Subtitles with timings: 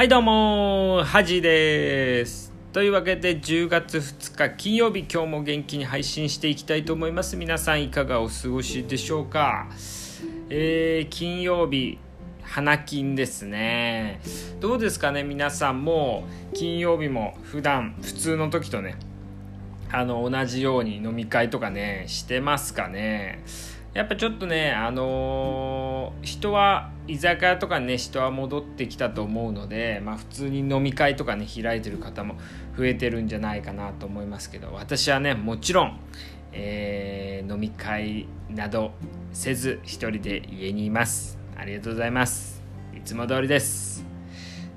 [0.00, 2.54] はいどうもハジです。
[2.72, 7.36] というわけで10月2日金曜日今日も元気に配信していきたいと思います。
[7.36, 9.68] 皆さんいかがお過ごしでしょうか？
[10.48, 11.98] えー、金曜日
[12.42, 14.22] 花金ですね。
[14.58, 16.24] どうですかね皆さんも？
[16.54, 18.96] 金曜日も普段普通の時とね
[19.92, 23.44] あの同じように飲み会とかねしてますかね？
[23.92, 32.36] やっぱちょっとねあのー、人は居酒屋とかね人は戻ってきたと思うのでまあ普通に飲み会とかね開いてる方も
[32.78, 36.00] 増えてるんじゃないかなと思いますけど私はねもちろん、
[36.52, 38.92] えー、飲み会など
[39.32, 41.38] せず一人で家にいます。
[41.56, 42.62] ありがとうございます。
[42.96, 44.04] いつも通りです。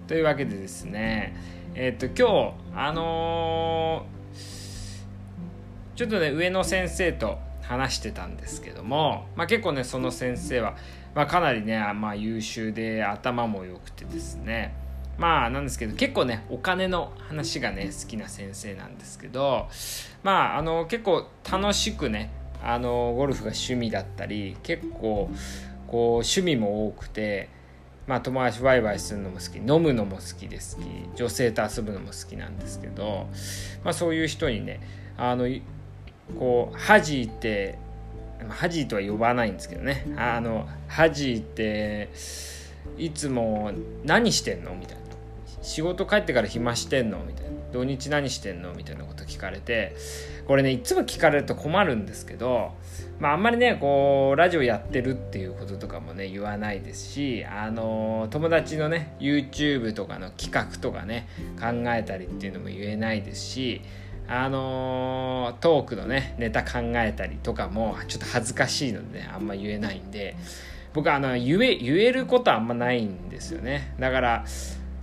[0.07, 1.35] というわけでですね
[1.76, 7.38] えっ、と今日あのー、ちょっとね上野先生と
[7.73, 10.76] 話してたんですけども、まあ、結構ねその先生は、
[11.16, 14.76] まあ、かなりね、まあ、優秀で頭も良くてですね
[15.18, 19.68] まあなんですけど結構ねお金の話がね好きな先生なんですけど
[20.24, 22.32] まああの結構楽しくね
[22.63, 25.29] あのゴルフが趣味だったり結構
[25.88, 27.49] こう趣味も多くて
[28.07, 30.82] まあ友達ワイワイするのも好き飲むのも好きですき
[31.16, 33.27] 女性と遊ぶのも好きなんですけど、
[33.84, 34.79] まあ、そういう人にね
[35.18, 35.48] あの
[36.38, 37.77] こう恥って
[38.49, 40.05] 恥とは呼ばないんですけどね。
[40.18, 42.10] あの恥って
[42.98, 43.71] いつも
[44.04, 45.04] 何してんのみたいな。
[45.62, 47.51] 仕事帰ってから暇してんのみたいな。
[47.71, 49.96] 土日何してんのみたいなこと聞かれて。
[50.48, 52.71] これねいつも聞かれると困るんですけど
[53.20, 61.27] まああんまりねこうラジオやってるっていうこととかもね言わないですしあの友達のね YouTube とかの企画とかね
[61.60, 63.82] 考えたりっていうのも言えないですし
[64.28, 70.35] あのー、トークのねネタ考えたりとかもちょっと恥ずかしいので、ね、あんま言えないんで
[70.94, 74.46] 僕あの言え言えることあんまないんですよねだから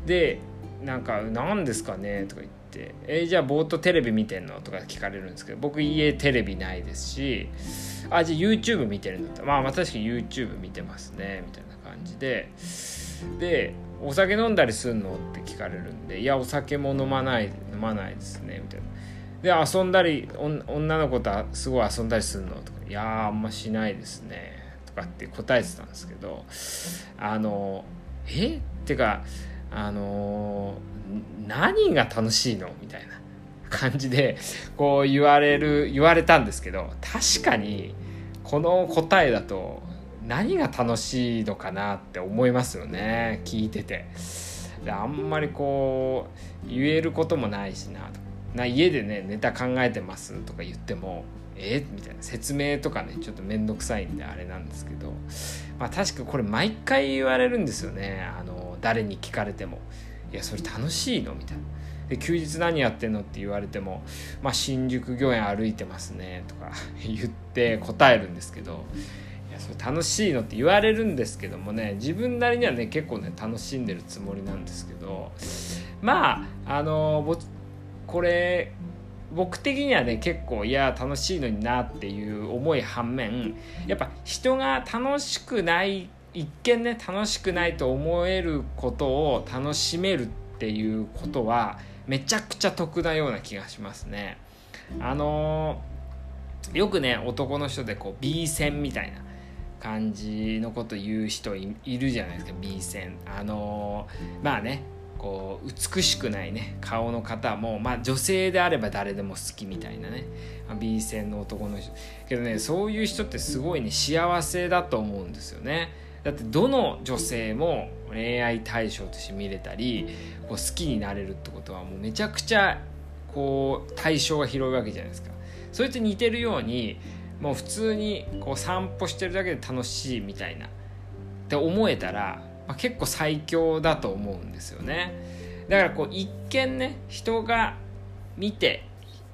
[0.06, 0.38] で
[0.84, 7.48] なんか「何ですかね?」とか言って「えー、じゃあぼーっとテレビ見てんの?」とか聞かれるんですけど僕家テレビないですし
[8.08, 12.48] 「あじゃあ YouTube 見てるんだったらまあまあ確かに YouTube 見てますね」みたいな感じで
[13.38, 18.86] で「お酒飲んだりすんの?」って聞かれるんで「いやお酒も飲まない飲まないですね」みたいな。
[19.42, 24.52] で遊んだり女の子とすごい遊んだりするのとか「いやあんましないですね」
[24.84, 26.44] とかって答えてたんですけど
[27.18, 27.84] あの
[28.28, 28.56] え？
[28.56, 29.22] ってか
[29.70, 30.74] あの
[31.46, 32.68] 何が楽しいの？
[32.82, 33.20] みたいな
[33.70, 34.36] 感じで
[34.76, 37.94] こう言われる言われたんですけど確かに
[38.44, 39.82] この答えだと
[40.26, 44.06] 何が楽しいのかなって思いますよね聞いてて。
[44.84, 46.28] であんまりこ
[46.64, 48.29] う言えることもないしなとか。
[48.54, 51.24] な家でねネタ考えてますとか言っても
[51.56, 51.84] え？
[51.92, 55.12] みたいな説明とかねちょっと面倒くさいんであれなんですけど
[55.78, 58.26] まあ確かこれ毎回言われるんですよね。
[58.38, 59.78] あの誰に聞かれても
[60.32, 61.62] 「いやそれ楽しいの?」みたいな。
[62.08, 63.20] で休日何やってんの？
[63.20, 64.02] って言われても
[64.42, 66.72] 「まあ、新宿御苑歩いてますね」とか
[67.06, 68.84] 言って答えるんですけど
[69.48, 70.40] いやそれ楽しいの？
[70.40, 75.30] って言われるんですけどもね自分なりにはね結構ね楽しんでるつもりなんですけど
[76.02, 77.22] まああの
[78.10, 78.72] これ
[79.32, 83.54] 僕的にはね結構いや楽しいのになっていう思い反面
[83.86, 90.28] やっぱ人が楽しくない一見ね楽しくないと思えることを楽しめるっ
[90.58, 94.36] ていうことはめちゃくちゃ得なような気がしますね。
[94.98, 99.18] あのー、よくね男の人でこう B 線みたいな
[99.78, 103.16] 感じのこと言う人いるじゃないですか B 線。
[103.24, 104.82] あのー、まあね
[105.20, 110.24] こう美しくないね顔の方も、まあ、女性であれば誰でも好きみたいなね
[110.80, 111.92] B 線の男の人。
[112.26, 115.92] けどねそういう人ってすごいね幸せだと思うんですよね。
[116.24, 120.08] だってどの女性も恋愛対象として見れたり
[120.48, 122.80] こう好きになれるってことはもうめちゃくちゃ
[123.34, 125.32] こう対象が広いわけじゃないですか。
[125.70, 126.98] それと似てるように
[127.42, 130.68] もう普通にこう散歩してるだけで楽しいみたいなっ
[131.50, 135.64] て思えたらまあ、結構最強だと思うんですよね。
[135.68, 137.74] だからこう一見ね人が
[138.36, 138.84] 見て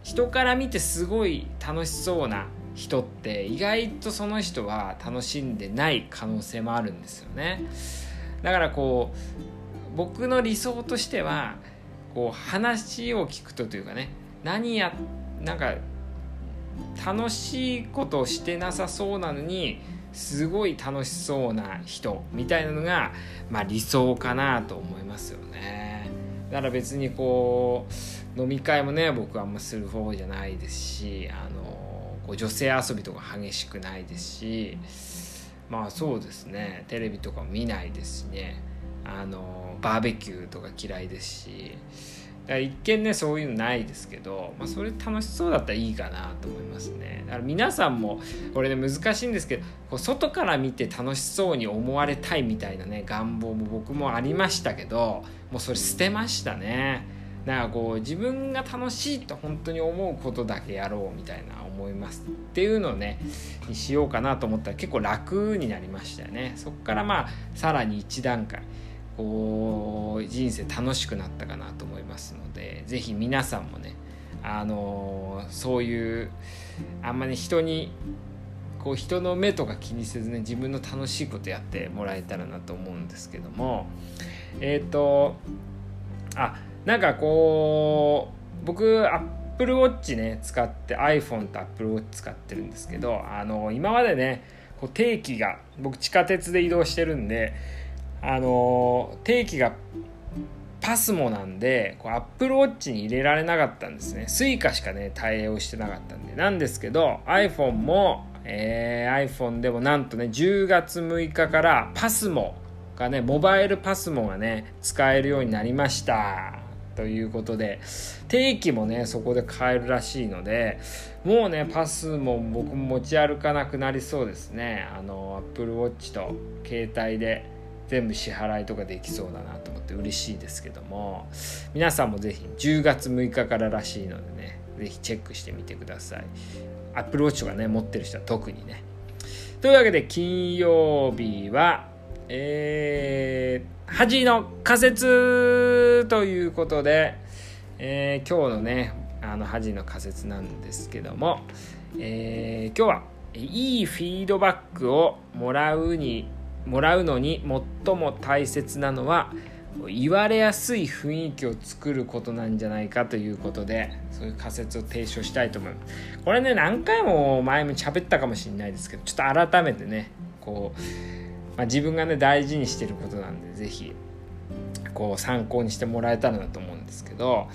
[0.02, 7.62] 人から見てすごい楽しそうな人って意外とその人は楽しんでない可能性もあるんですよね。
[8.42, 11.56] だからこう僕の理想としては
[12.14, 14.08] こう話を聞くとというかね
[14.44, 14.94] 何や
[15.42, 15.74] なんか
[17.04, 19.82] 楽しいことをしてなさそうなのに
[20.16, 23.12] すごい楽しそうな人みたいなのが、
[23.50, 26.08] まあ、理想かなと思いますよね。
[26.50, 27.86] だから別にこ
[28.36, 34.78] う飲み会もね僕はあんまする方じゃないですしあのこう女性遊びとか激しくないですし
[35.68, 36.84] まあそうですね。
[36.88, 38.62] テレビとかも見ないですしね。
[39.04, 41.76] あのバーベキューとか嫌いですし
[42.46, 47.24] だから一見ねそういうのないですけど、まあ、それ楽しそうだったらいいかなと思いますね。
[47.26, 48.20] だから皆さんも
[48.54, 57.16] これね難しいんですけどこう外から見て楽しそうに思われたいみたいなね願望も僕もありましたけどもうそれ捨てましたね。
[57.44, 63.20] だからこう自分が楽しいと本当に思うことだけやろうみたいな思いますっていうのをね
[63.68, 66.52] にしようかなと思ったら結構楽になりましたよね。
[66.56, 68.62] そこからまあさらに一段階。
[69.16, 73.94] こう人生楽しくなったかなと思いますので是非皆さんもね
[74.42, 76.30] あのそういう
[77.02, 77.90] あんまり人に
[78.82, 83.86] こう人の目とか気にせずね自分の楽しいことやってもらえたらなと思うんですけども
[84.60, 85.36] えっ、ー、と
[86.36, 94.44] あなんかこう僕 Apple Watch ね使って iPhone と Apple Watch 使ってるんですけどあの今までね
[94.80, 97.54] こう定期が僕地下鉄で移動してるんで
[98.22, 99.72] あの定期が
[100.86, 104.26] パスモなんでこう Apple Watch に入れられなかったんですね。
[104.28, 106.36] Suica しかね対応してなかったんで。
[106.36, 112.54] なんですけど iPhone も、えー、iPhone でもなんとね10月6日からパスモ
[112.94, 116.54] がねモバイルパスモがね使えるようになりました。
[116.94, 117.80] ということで
[118.28, 120.78] 定期もねそこで買えるらしいので
[121.24, 124.88] もうねパスも僕も持ち歩かなくなりそうですね。
[124.96, 127.55] あの Apple Watch と携帯で。
[127.88, 131.28] 全部支払いとかできそうだなと思って嬉しいですけども
[131.72, 136.24] 皆さんもぜひ10月6日かららしいのでねぜひチェックしてみてください。
[136.94, 138.82] アップルウォッチとかね持ってる人は特にね。
[139.60, 141.96] というわけで金曜日は
[142.28, 147.14] えー、恥の仮説ということで、
[147.78, 151.40] えー、今日のねあの恥の仮説なんですけども、
[151.98, 153.02] えー、今日は
[153.34, 156.28] いいフィードバックをもらうに
[156.66, 157.42] もらうのに
[157.84, 159.32] 最も大切なのは
[159.88, 170.10] 言われやすい雰囲気を作ることなんじゃないかということでそういう仮説を提唱したいと思いますこれね何回も前も喋ったかもしれないですけどちょっと改めてね
[170.40, 170.80] こう、
[171.56, 173.92] まあ、自分がね大事にしてることなんで是非
[174.94, 177.48] こう参考にしてもらえたらなと思うんですけど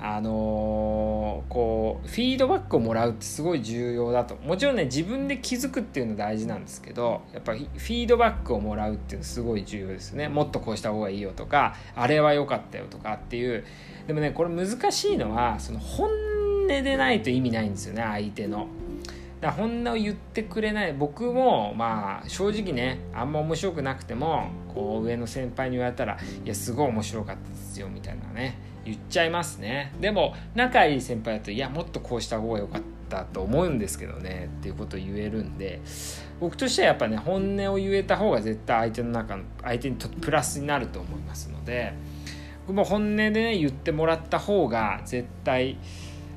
[0.00, 4.36] あのー、こうフィードバックをもらうってすごい重要だと。
[4.36, 10.28] もちろんね自分で気づくっていうの大事なんですけどやっぱフィードバックをもらうっていうのすごい重要ですね。
[10.28, 13.64] もっとこうした方がいいよとかあれは良かったよとかっていう。
[14.06, 18.68] でもねこれ難しいのはその本音でないと意味ないんですよね相手の。
[19.40, 20.92] だ本音を言ってくれない。
[20.92, 28.58] 僕もまあ正直ねあんま面白くなくてもこう上の先輩に言われたら「いやすごい面白かったですよ」みたいなね。
[28.88, 29.92] 言っちゃいますね。
[30.00, 35.80] でも仲いい先輩だといやもっとこうした方が良かったと思うんですけどねっていうことを言えるんで
[36.40, 41.94] 僕としてはやっぱね本音を言えた方が絶対相手の中の相手にとプラスになると思いますので
[42.66, 45.78] 僕も本音でね言ってもらった方が絶対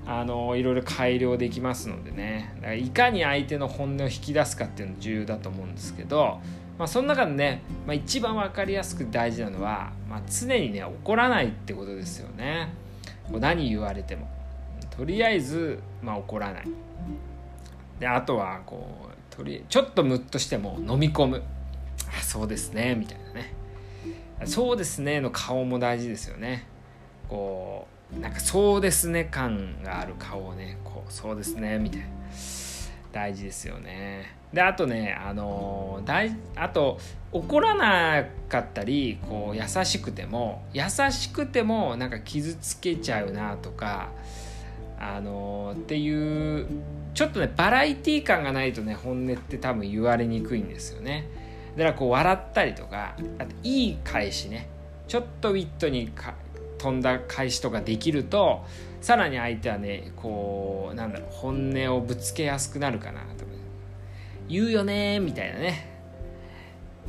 [0.06, 2.54] あのいろいろ改良できますのでね。
[2.56, 6.40] だからいかに相手の本音を引き出すかっていうの重要だと思うんですけど
[6.78, 12.74] まあ、その中でね、まあ、一番分かりやすく大事なのは、まあ、常にね怒らないってことですよね。
[13.32, 14.30] 何言われても。
[14.90, 16.68] とりあえず、まあ、怒らない。
[18.00, 21.44] であとはこうとりちょっとムッとしても飲み込む。
[22.18, 23.54] あそうですねみたいなね。
[24.46, 26.66] そうですねの顔も大事ですよね。
[27.30, 32.08] こうなんかそうですね感がある顔をねこうそうですねみたいな。
[33.12, 34.36] 大事ですよね。
[34.54, 37.00] であとねあの大あと
[37.32, 44.10] 怒らなかったりこう優しくても優しくてもなんか傷つけちゃうなとか
[45.00, 46.68] あのっていう
[47.14, 51.28] ちょっとねバラエティー感がないとね本音って多分言われにくいんですよね。
[51.78, 54.68] だからこう笑ったりとかあといい返しね。
[55.08, 56.34] ちょっとウィットにか
[56.82, 58.66] 飛んだ返しとかできると
[59.02, 63.46] さらに相手はねこうなんだろう本音をぶつけやすくなるかなと
[64.52, 65.88] 言うよねみたいなね。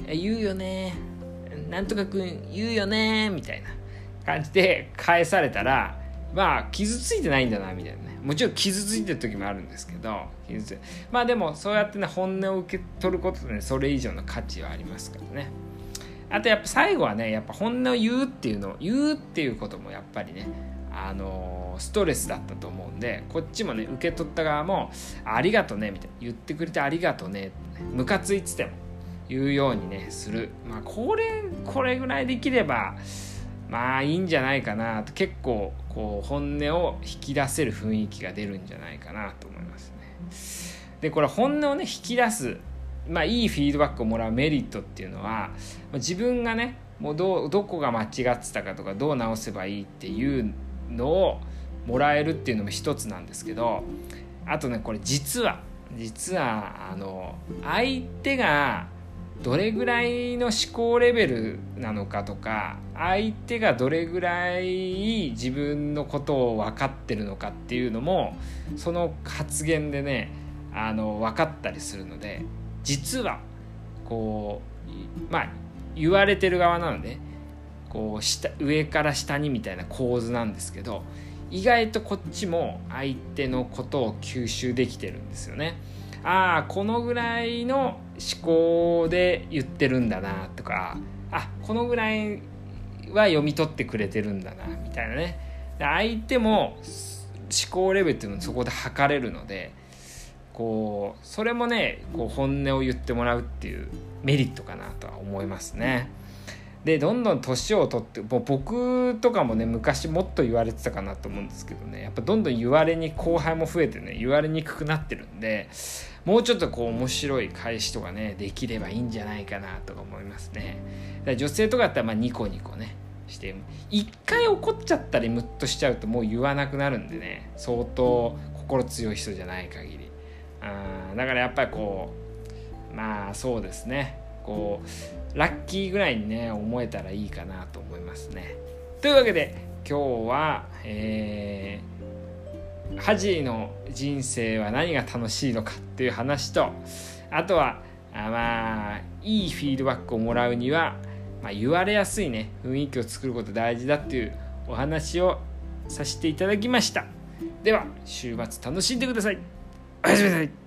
[0.07, 0.95] 言うよね。
[1.69, 3.71] なんとかくん言うよねみたいな
[4.25, 5.99] 感じで返されたら
[6.35, 8.21] まあ傷ついてないんだなみたいなね。
[8.23, 10.79] もちろん傷ついてる時もあるんですけど傷つ
[11.11, 15.51] まあでもそうやってね本音を受け取ることでねそれ以上の価値はありますからね。
[16.33, 20.49] あとやっぱ最後はねやっぱ本音を言うっていうの言うっていうこともやっぱりね
[20.91, 24.91] あのストレスだったと思うんでこっちもね受け取った側も
[25.27, 27.51] 「ありがとね」みたいな言ってくれてありがとね
[27.93, 28.71] ムカついてても
[29.29, 30.49] 言うようにねする。
[30.69, 32.97] まあこれこれぐらいできれば
[33.69, 39.93] まあいいんじゃないかなと結構こう本音を引き出せる雰囲気が出るんじゃないかなと思います
[40.81, 40.99] ね。
[41.03, 42.57] でこれ本音をね引き出す
[43.09, 45.51] まあいいフィードバックをもらうメリットっていうのは
[45.95, 50.55] 自分がねもうどどこが間違ってたかとかどう直せばいいっていう
[50.89, 51.41] のを
[51.87, 53.83] もらえるっていうのも一つなんですけど
[54.47, 55.61] あとねこれ実は
[55.97, 58.87] 実はあの相手が
[59.43, 68.37] どれぐらいの思考レベルなのかとか相手がどれぐらい自分のことを分かってるのかっていうのも
[68.77, 70.31] その発言でね
[70.73, 72.43] あの分かったりするので
[72.83, 73.41] 実は
[74.05, 75.49] こうまあ
[75.95, 77.19] 言われてる側なので
[77.89, 81.03] こう下上から下にみたいな構図なんですけど
[81.51, 85.77] 意外とこっちも相手のことを吸収できてるんですよね。
[86.25, 88.01] ああこのぐらいの
[88.37, 90.97] 思考で言ってるんだなとか
[91.33, 92.41] あこのぐらい
[93.11, 95.39] は読み取ってくれてるんだなみたいなね
[95.79, 99.75] 相手も思考レベルっていうのをそこで測れるので
[100.53, 103.89] こうそれもねこう本音を言ってもらうっていう
[104.23, 106.11] メリットかなとは思いますね。
[106.85, 112.03] でどんどん年を取ってもう僕とかもね昔もっと言われてたかなと思うんですけどね。
[112.03, 115.69] やっぱどんどん言われに後輩も増えてね言われにくくなってるんで
[116.25, 120.79] もうちょっとこう面白い返しとかねできればいいんじゃないかなとか思いますね。
[121.37, 122.97] 女性とかだったらまあニコニコね
[123.29, 123.55] して
[123.91, 130.12] 一回怒っちゃったりムッとしちゃうともう言わなくなるんでね相当心強い人じゃない限り。
[130.63, 132.13] あだからやっぱりこ
[132.93, 134.81] うまあそうですねこ
[135.35, 138.57] うラッキーぐらいにね思えたらいいかなと思いますね。
[139.01, 139.55] というわけで
[139.89, 146.71] 今日は、えー、ハジーの人生は何が楽しいのかっていう話と
[147.31, 147.81] あとは
[148.15, 150.97] あまあいいフィードバックをもらうには、
[151.43, 154.33] まあ、言われやすいね雰囲気を作ること大事だっていう
[154.69, 155.41] お話を
[155.89, 157.05] させていただきました。
[157.65, 159.52] では週末楽しんでください。
[160.05, 160.62] おやすみなさい。